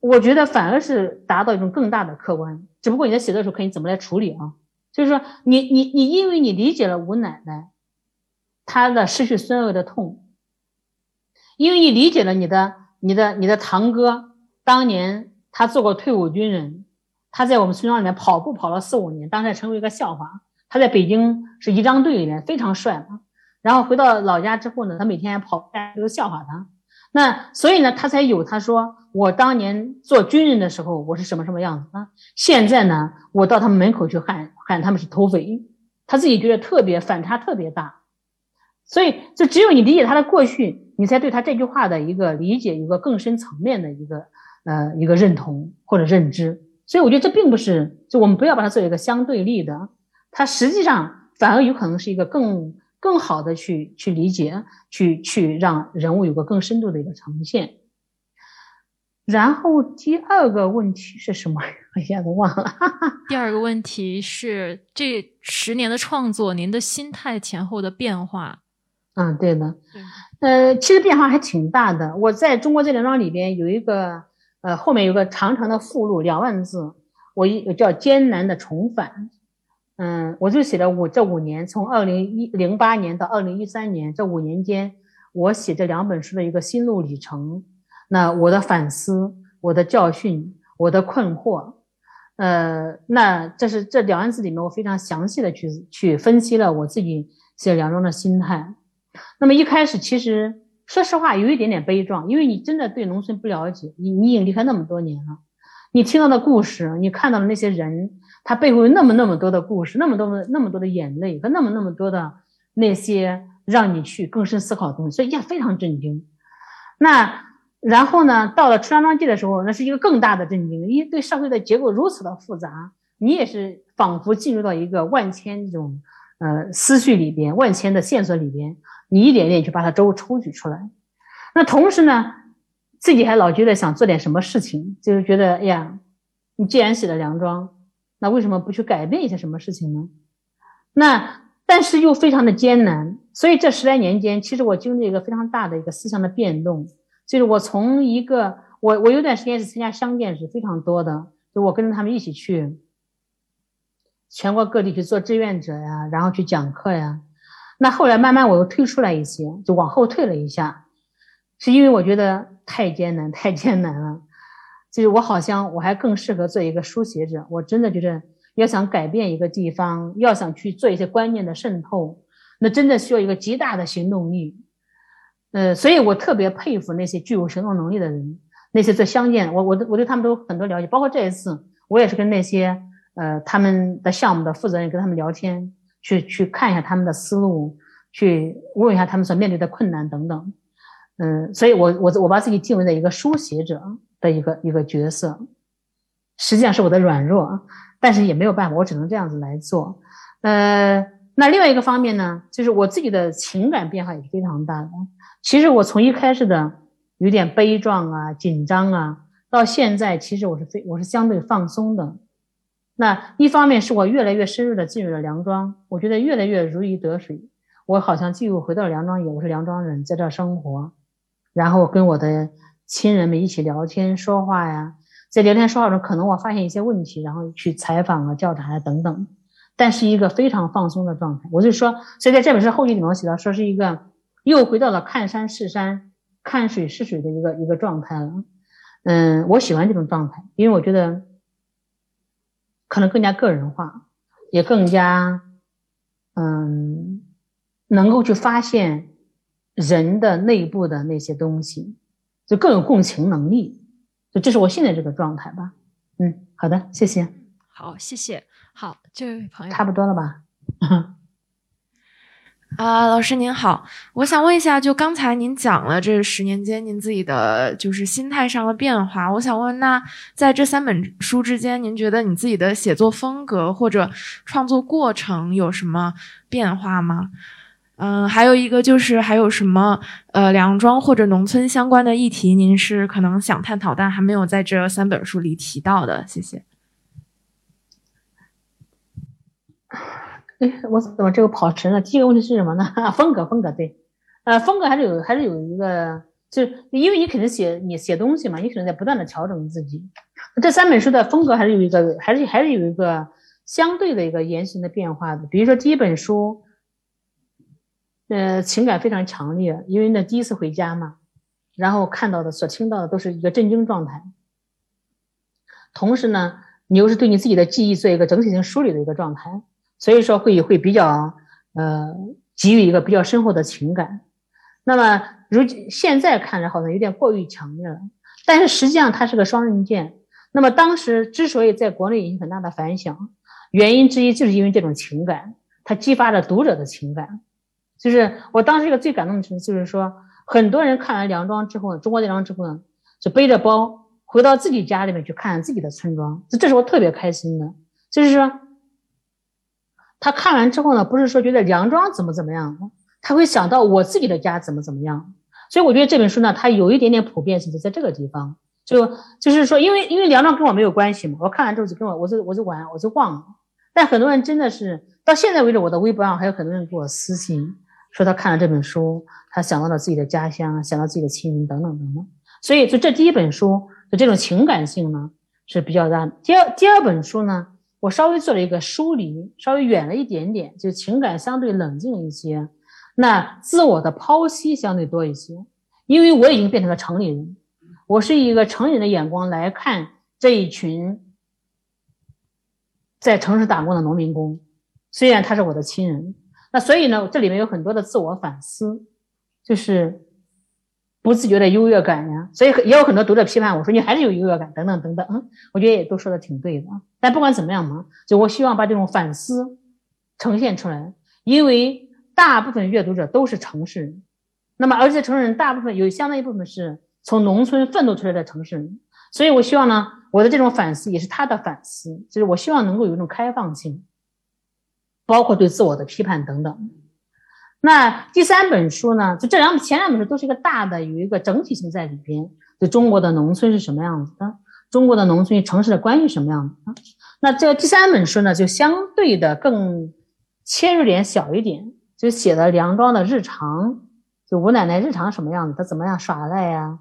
[0.01, 2.67] 我觉得反而是达到一种更大的客观。
[2.81, 4.55] 只不过你在写的时候看你怎么来处理啊，
[4.93, 7.71] 就是说你你你，因为你理解了吴奶奶
[8.65, 10.25] 她的失去孙儿的痛，
[11.57, 16.85] 因为你理解了你的你的你的堂哥当年他做过退伍军人，
[17.31, 20.43] 他在我们村庄里面跑步跑了四五年，当时成为一个笑话。
[20.69, 23.21] 他在北京是仪仗队里面非常帅嘛，
[23.63, 26.67] 然后回到老家之后呢，他每天跑，大家都笑话他。
[27.13, 32.09] 那所以呢，他才有他说我当年做军人的时候我是什么什么样子啊？
[32.35, 35.65] 现在呢，我到他们门口去喊喊他们是土匪，
[36.07, 38.03] 他自己觉得特别反差特别大。
[38.85, 44.27] 所以就只有你理解他的过去，你才对他这句话的一个理解，一个更深层面的一个
[44.65, 46.61] 呃一个认同或者认知。
[46.87, 49.89] 所以我觉得这并不是就我们不要把它作为一个相对立的。
[50.31, 52.75] 它实际上反而有可能是一个更
[53.07, 57.75] 更好的去去理解，去去让人物有个更深度的一个呈现。
[59.25, 61.61] 然后第二个问题是什么？
[61.95, 62.65] 我一下子忘了。
[63.29, 68.63] 第二个问题是这十年的创作，您的心态前后的变化。
[69.15, 69.77] 嗯，对的。
[70.41, 72.17] 呃，其实变化还挺大的。
[72.17, 74.25] 我在中国这两章里边有一个
[74.63, 76.93] 呃后面有个长长的附录，两万字，
[77.37, 79.31] 我一叫艰难的重返。
[79.99, 84.93] 嗯，我就写了五这五年，从二零一零八年到二零一三年这五年间，
[85.33, 87.65] 我写这两本书的一个心路历程。
[88.11, 91.77] 那我的反思，我的教训，我的困惑，
[92.37, 98.75] 呃，那这是这两万字里面，我非常详细的去去分析了我自己写梁庄的心态。
[99.41, 105.39] 那么一开始，其实说实话有一点点悲壮，因为你真的对农村不了解，你你已经离开那么多年了，
[105.93, 108.21] 你听到的故事，你看到的那些人。
[108.49, 112.33] 他背后有那么那么多的故事，那么多的那么多的眼泪和那么那么多的
[112.75, 116.25] 那些让你去更深思考的东西，所以也非常震惊。
[116.97, 117.43] 那
[117.81, 126.01] 然后呢，到了《出张庄记》的时候，那是一个更大的震惊，因为对社会的结构如此的复杂，你也是仿佛进入到一个万千这种
[126.39, 128.77] 呃思绪里边，万千的线索里边，
[129.09, 130.89] 你一点点去把它抽抽取出来。
[131.53, 132.33] 那同时呢，
[133.01, 135.99] 自己还老觉得想做点什么事情，就是觉得哎呀，
[136.55, 137.71] 你既然写了梁庄，
[138.19, 140.09] 那为什么不去改变一些什么事情呢？
[140.93, 146.87] 那但是又非常的艰难，所以这十来年间，其实我经历一个非常大的一个思想的变动，
[147.27, 152.79] 就是我从一个我我有段时间是参加乡建是非常多的，就我跟着他们一起去
[154.31, 157.21] 全国各地去做志愿者呀，然后去讲课呀。
[157.79, 160.87] 那后来慢慢我又退出来一些，就往后退了一下，
[161.59, 164.23] 是因为我觉得太艰难，太艰难了。
[164.97, 168.23] 就是我好像我还更适合做一个书写者，我真的觉得
[168.55, 172.19] 要想改变一个地方，要想去做一些观念的渗透，
[172.59, 174.57] 那真的需要一个极大的行动力。
[175.53, 178.41] 呃，所以我特别佩服那些具有行动能力的人，
[178.73, 182.83] 那些做乡建，我我我对他们都很多了解，包括这一次，我也是跟那些
[183.17, 187.77] 呃他们的项目的负责人跟他们聊天，去去看一下他们的思路，
[188.13, 190.55] 去问一下他们所面对的困难等等。
[191.19, 193.83] 嗯，所以我我我把自己定位在一个书写者
[194.21, 195.39] 的一个一个角色，
[196.39, 197.67] 实际上是我的软弱，
[198.01, 200.01] 但是也没有办法，我只能这样子来做。
[200.43, 204.91] 呃，那另外一个方面呢，就是我自己的情感变化也是非常大的。
[205.43, 206.73] 其实我从一开始的
[207.19, 209.19] 有点悲壮啊、紧张啊，
[209.51, 212.17] 到现在其实我是非我是相对放松的。
[212.97, 217.49] 那一方面是我越来越深入的进入了梁庄，我觉得越来越如鱼得水，
[217.87, 220.93] 我好像进入回到梁庄也我是梁庄人，在这生活。
[221.53, 222.51] 然后跟我的
[222.87, 224.95] 亲人们一起聊天说话呀，
[225.29, 229.27] 在聊天说话中，可能我发现一些问题，然后去采访啊、调查啊等等，
[229.77, 231.49] 但是一个非常放松的状态。
[231.53, 234.07] 我就说，所以在这本书后记里面我写到，说是一个
[234.45, 238.45] 又回到了看山是山、看水是水的一个一个状态了。
[239.05, 241.23] 嗯，我喜欢这种状态，因为我觉得
[242.89, 244.07] 可能更加个人化，
[244.53, 245.43] 也更加
[246.35, 247.23] 嗯
[247.89, 249.09] 能够去发现。
[249.75, 251.99] 人的内部的那些东西，
[252.47, 253.83] 就更有共情能力，
[254.33, 255.73] 就这是我现在这个状态吧。
[256.19, 257.29] 嗯，好的，谢谢。
[257.67, 258.45] 好，谢谢。
[258.73, 260.43] 好，这位朋友，差不多了吧？
[262.77, 270.03] 啊，老师您好，我想问一下，就刚才您讲了这十年间您自己的就是心态上的变化，我想问，那
[270.35, 274.11] 在这三本书之间，您觉得你自己的写作风格或者
[274.45, 276.15] 创作过程有什么
[276.49, 277.31] 变化吗？
[277.99, 279.99] 嗯，还有一个就是还有什么
[280.33, 286.23] 呃，梁庄或者农村相关的议题，您是可能想探讨，但还没有在这三本书里提到的。
[286.29, 286.63] 谢谢。
[290.59, 291.99] 哎，我怎么这个跑神了？
[292.03, 292.85] 第一个问题是什么呢？
[293.13, 293.97] 风格，风格对，
[294.45, 300.03] 呃，风格还是有，还是有一个，就是因为你肯定写你写东西嘛，你可能在不断的调整自己。
[300.61, 303.27] 这三本书的风格还是有一个，还是还是有一个
[303.65, 305.47] 相对的一个言行的变化的。
[305.51, 306.63] 比如说第一本书。
[308.29, 311.17] 呃，情感非常强烈，因为那第一次回家嘛，
[311.77, 314.23] 然后看到的、所听到的都是一个震惊状态。
[315.95, 316.59] 同时呢，
[316.89, 319.63] 你又是对你自己的记忆做一个整体性梳理的一个状态，
[319.99, 321.35] 所以说会会比较
[321.75, 322.15] 呃
[322.57, 324.23] 给予一个比较深厚的情感。
[324.83, 328.01] 那么如现在看着好像有点过于强烈了，
[328.45, 330.15] 但是实际上它是个双刃剑。
[330.53, 333.31] 那么当时之所以在国内引起很大的反响，
[333.71, 337.41] 原因之一就是因为这种情感，它激发了读者的情感。
[338.07, 340.13] 就是我当时一个最感动的事情，就是说
[340.47, 342.79] 很多人看完梁庄之后，中国梁庄之后呢，
[343.21, 347.67] 就背着包回到自己家里面去看自己的村庄，这这是我特别开心的。
[348.13, 348.53] 就是说，
[350.21, 355.35] 他看完之后呢，不是说觉得梁庄怎么怎么样，他会想到我自己的家怎么怎么样。
[355.69, 359.05] 所以我觉得这本书呢，它有一点点普遍性，就在这个地方，就
[359.41, 363.45] 就是说，因为因为梁庄跟我没有关系嘛，我看完之后就跟我我就我就玩我就忘了。
[363.93, 367.75] 但很多人真的是到现在为止，我的微博上还有很多人给我私信。
[368.17, 372.27] 说他看了这本书，他想到了自己的家乡，想到自己的亲人等等等等。
[372.63, 375.31] 所以，就这第一本书的这种情感性呢
[375.67, 376.25] 是比较大。
[376.43, 377.67] 第二第二本书呢，
[378.01, 382.67] 我稍微做了一个梳理，稍微远了一点点，就情感相对冷静一些，
[383.17, 385.53] 那自我的剖析相对多一些。
[386.07, 387.55] 因为我已经变成了城里人，
[388.07, 390.09] 我是一个成人的眼光来看
[390.39, 391.21] 这一群
[393.21, 394.59] 在城市打工的农民工，
[395.13, 396.35] 虽然他是我的亲人。
[396.77, 399.03] 那所以呢，这里面有很多的自我反思，
[399.65, 400.27] 就是
[401.23, 402.51] 不自觉的优越感呀。
[402.53, 405.27] 所以也有很多读者批判我说你还是有优越感等等等等。
[405.31, 406.87] 嗯，我觉得也都说的挺对的。
[407.19, 409.79] 但不管怎么样嘛，就我希望把这种反思
[410.37, 411.15] 呈现出来，
[411.45, 414.23] 因为大部分阅读者都是城市人，
[414.77, 419.01] 那么而且城市人大部分有相当一部分是从农村奋斗出来的城市人，
[419.33, 424.05] 所以我希望呢，我的这种反思也是他的反思，就是我希望能够有一种开放性，
[425.27, 426.91] 包括对自我的批判等等。
[427.81, 432.49] 那第三本书呢，就这两前两本书都是一个大的，有一个整体性在里边，
[432.81, 434.55] 就中国的农村是什么样子的，
[434.91, 437.03] 中国的农村与城市的关系什么样子的。
[437.41, 440.13] 那这第三本书呢，就相对的更
[440.65, 444.01] 切入点小一点，就写的梁庄的日常，
[444.49, 446.99] 就吴奶奶日常什么样子，她怎么样耍赖呀，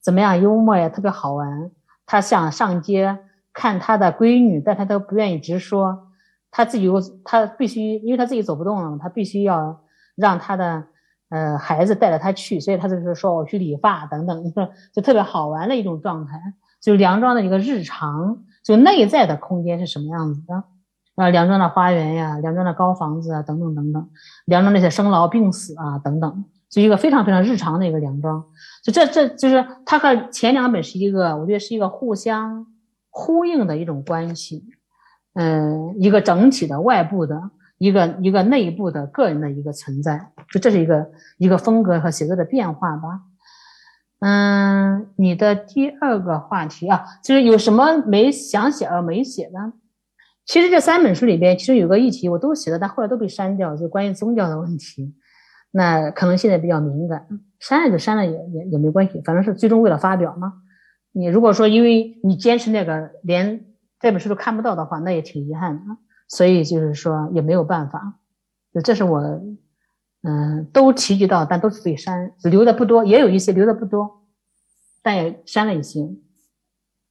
[0.00, 1.70] 怎么样幽默呀，特别好玩。
[2.06, 3.18] 她想上街
[3.52, 6.07] 看她的闺女，但她都不愿意直说，
[6.50, 9.80] 他自己又他必须，因为他自己走不动了，他必须要
[10.16, 10.84] 让他的
[11.30, 14.44] 呃孩子带着他去，所以他就是说我去理发等等，
[14.94, 16.40] 就特别好玩的一种状态，
[16.80, 18.44] 就是梁庄的一个日常。
[18.64, 20.62] 就内在的空间是什么样子的？
[21.14, 24.10] 啊，梁庄的花园呀，梁庄的高房子啊，等等等等，
[24.44, 28.44] 梁庄那些生老病死啊，等等，就一个非常非常日常的一个梁庄。
[28.84, 32.66] 就这这就是它和前两本是一个，我觉得是一个互相
[33.08, 34.66] 呼应的一种关系。
[35.34, 43.20] 嗯，一个整体的外部的一个一个内部的个人的一个存在，就这是一个一个风格和写作的变化吧。
[44.20, 49.72] 嗯，你的第二个话题啊，就是有什么没想写而没写的？
[50.44, 55.14] 其实这三本书里边，其实有个议题我都写了，但后来都被删掉，就关于宗教的问题。
[55.70, 57.28] 那可能现在比较敏感，
[57.60, 60.54] 删了就删了，也也也没关系，反正是最终为了发表嘛。
[61.12, 63.66] 你如果说因为你坚持那个连
[64.00, 65.96] 这本书都看不到的话，那也挺遗憾的。
[66.28, 68.18] 所以就是说也没有办法，
[68.72, 69.42] 就这是我。
[70.22, 74.26] 嗯，都提及到，但都是被删，留的不多，也有一些留的不多，
[75.00, 76.10] 但也删了一些。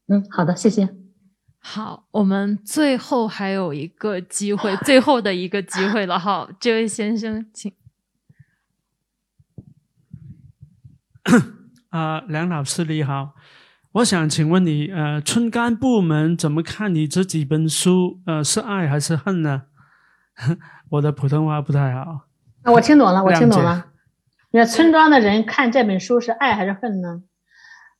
[0.08, 0.90] 嗯，好的，谢谢。
[1.58, 7.72] 好，我们最后还有一个机会，最后的一个机会了哈，这位先生，请。
[11.90, 13.36] 啊，梁老师你好，
[13.98, 18.20] 我想请问你，呃，村干部们怎么看你这几本书？
[18.28, 19.64] 呃，是爱还是恨呢？
[20.92, 22.28] 我的普通话不太好。
[22.62, 23.88] 啊我听懂了，我听懂了。
[24.52, 27.24] 那村庄的人看这本书是爱还是恨呢？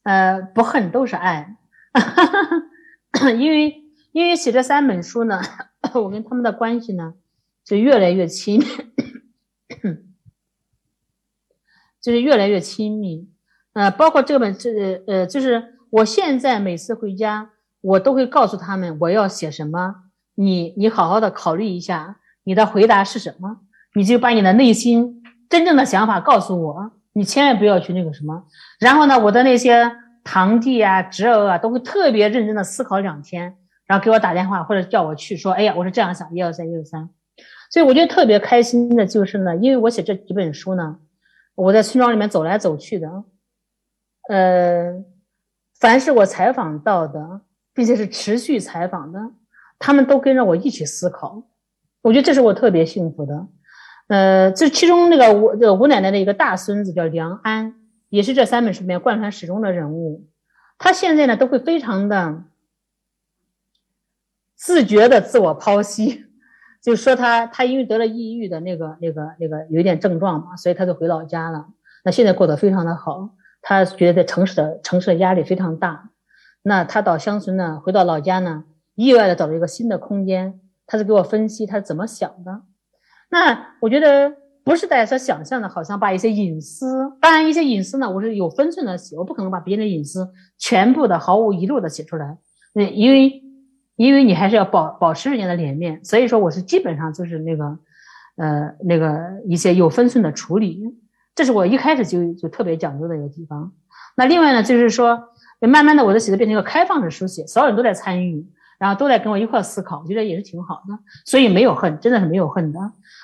[0.04, 1.58] 呃，不恨，都是爱。
[3.40, 5.42] 因为因为写这三本书呢，
[5.96, 7.16] 我跟他们的关系呢
[7.66, 8.66] 就越来越亲密，
[12.00, 13.28] 就是越来越亲密。
[13.74, 17.50] 呃，包括这本这呃，就是我现在每次回家，
[17.82, 19.96] 我都会告诉他们我要写什么，
[20.36, 23.62] 你你好好的考虑一下，你的回答是什么。
[23.96, 28.44] 你就把你的内心真正的想法告诉我，你千万不要去那个什么。
[28.80, 29.92] 然后呢，我的那些
[30.24, 33.56] 堂弟啊、侄儿啊，都会特别认真的思考两天，
[33.88, 37.10] 然后给我打电话或者叫我去说：“哎呀，我是这样想，一二三，一二三。”
[37.72, 41.00] 所以我觉得特别开心的就是呢，因为我写这几本书呢，
[41.56, 43.24] 我在村庄里面走来走去的，
[44.30, 44.94] 呃，
[45.80, 47.42] 凡是我采访到的，
[47.74, 49.20] 并且是持续采访的，
[49.78, 51.44] 他们都跟着我一起思考，
[52.02, 53.48] 我觉得这是我特别幸福的。
[54.08, 57.76] 呃，这其中那个吴这个吴奶奶的一个大孙子叫梁安，
[58.10, 60.26] 也是这三本书里面贯穿始终的人物。
[60.78, 62.44] 他现在呢都会非常的
[64.56, 66.26] 自觉的自我剖析，
[66.82, 71.68] 就说他他因为得了抑郁的那个那个那个有一点症状嘛，所以他就回老家了。
[72.04, 73.30] 那现在过得非常的好，
[73.68, 76.10] 他觉得在城市的城市的压力非常大。
[76.64, 78.64] 那他到乡村呢，回到老家呢，
[78.96, 80.62] 意外的找了一个新的空间。
[80.86, 82.62] 他就给我分析他怎么想的。
[83.30, 92.38] 那我觉得不是大家所想象的，好像把一些隐私，当然一些隐私呢，我是有分寸的写，我不可能把别人的隐私全部的毫无遗漏的写出来，
[92.74, 93.44] 那因为
[93.98, 97.78] 因为你还是要保保持人家的脸面，所以说我是基本上就是那个，
[98.38, 100.86] 呃，那个一些有分寸的处理，
[101.38, 103.72] 这是我一开始就就特别讲究的一个地方。
[104.18, 105.30] 那另外呢，就是说，
[105.62, 108.46] 慢慢的我的写作变成一个开放式书写，所有人都在参与。
[108.80, 112.80] 然后都在跟我一块思考，我觉得也是挺好的，所以没有恨，真的是没有恨的。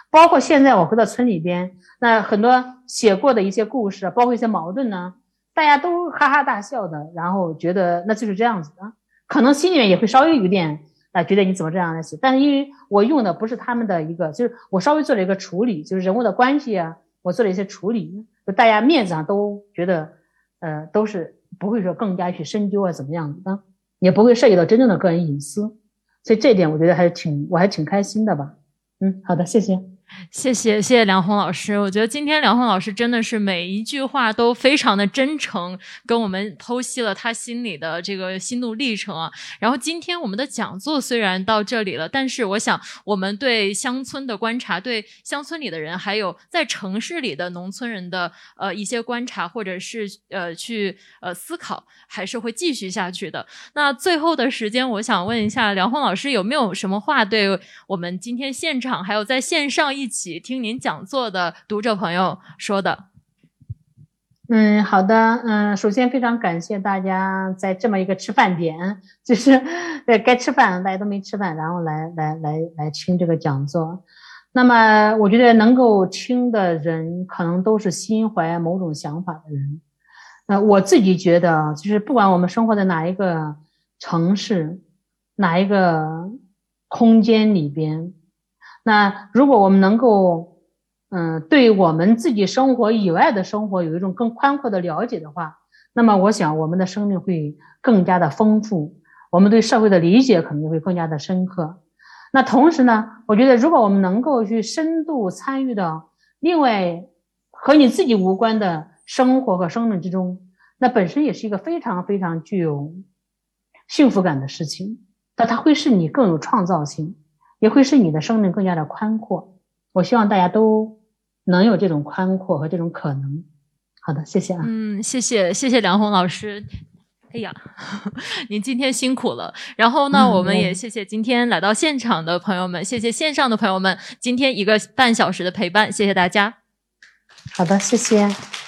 [0.09, 5.14] 包括现在我回到村里边，那很多写过的一些故事，包括一些矛盾呢，
[5.53, 8.93] 大家都哈哈大笑的，然后觉得那就是这样子的，
[9.28, 10.80] 可能心里面也会稍微有点
[11.11, 12.18] 啊，觉得你怎么这样来写？
[12.20, 20.13] 但是因为我用的不是他们的一个，就是我稍微做了一个处理，就是人物的关系啊，我做了一些处理，就大家面子上都觉得，
[20.59, 23.63] 呃，都是不会说更加去深究啊，怎么样子的。
[23.99, 25.61] 也不会涉及到真正的个人隐私，
[26.24, 28.57] 所以这一点我觉得还是挺，我还挺开心的吧。
[28.99, 29.92] 嗯，好的，谢谢。
[30.32, 39.32] 谢谢谢谢梁红老师，我觉得今天梁红老师真的是每一句话都非常的真诚，跟我们剖析了他心里的这个心路历程啊。
[39.60, 53.45] 然后今天我们的讲座虽然到这里了，但是我想我们对乡村的观察，对乡村里的人，还有在城市里的农村人的呃一些观察，或者是呃去呃思考，还是会继续下去的。
[53.74, 63.05] 那最后的时间，我想问一下梁红老师有没有什么话对我们今天现场还有在线上一起听您讲座的读者朋友说的。
[64.49, 69.59] 嗯，好的，嗯，首先非常感谢大家在这么一个吃饭点， 就是
[70.05, 74.03] 对该吃饭，大家都没吃饭，然后来来来来听这个讲座。
[74.51, 79.81] 那么我觉得能够听的人，可能都是心怀某种想法的人。
[80.47, 83.55] 呃，我自己觉得，就是不管我们生活在哪一个
[83.97, 84.81] 城市，
[85.35, 86.29] 哪一个
[86.89, 88.13] 空间里边。
[88.84, 90.59] 那如果我们能够，
[91.09, 95.59] 嗯，对我们自己生活以外的生活有一种更宽阔的了解的话，
[95.93, 98.99] 那么我想我们的生命会更加的丰富，
[99.31, 101.81] 我们对社会的理解可能会更加的深刻。
[102.34, 106.09] 那同时呢，我觉得如果我们能够去深度参与到
[106.39, 107.05] 另外
[107.51, 110.41] 和你自己无关的生活和生命之中，
[110.77, 112.91] 那本身也是一个非常非常具有
[113.88, 115.05] 幸福感的事情。
[115.38, 117.15] 那它会使你更有创造性。
[117.64, 119.57] 也会使你的生命更加的宽阔。
[119.93, 120.99] 我希望大家都
[121.45, 123.45] 能有这种宽阔和这种可能。
[124.01, 124.61] 好的，谢谢啊。
[124.68, 126.61] 嗯，谢谢谢谢梁红老师。
[127.32, 127.55] 哎呀，
[128.51, 129.53] 您今天辛苦了。
[129.78, 136.55] 然后呢，我们也谢谢今天来到现场的朋友们，谢谢线上的朋友们，今天一个半小时的陪伴，谢谢大家。
[137.53, 138.62] 好的，谢谢。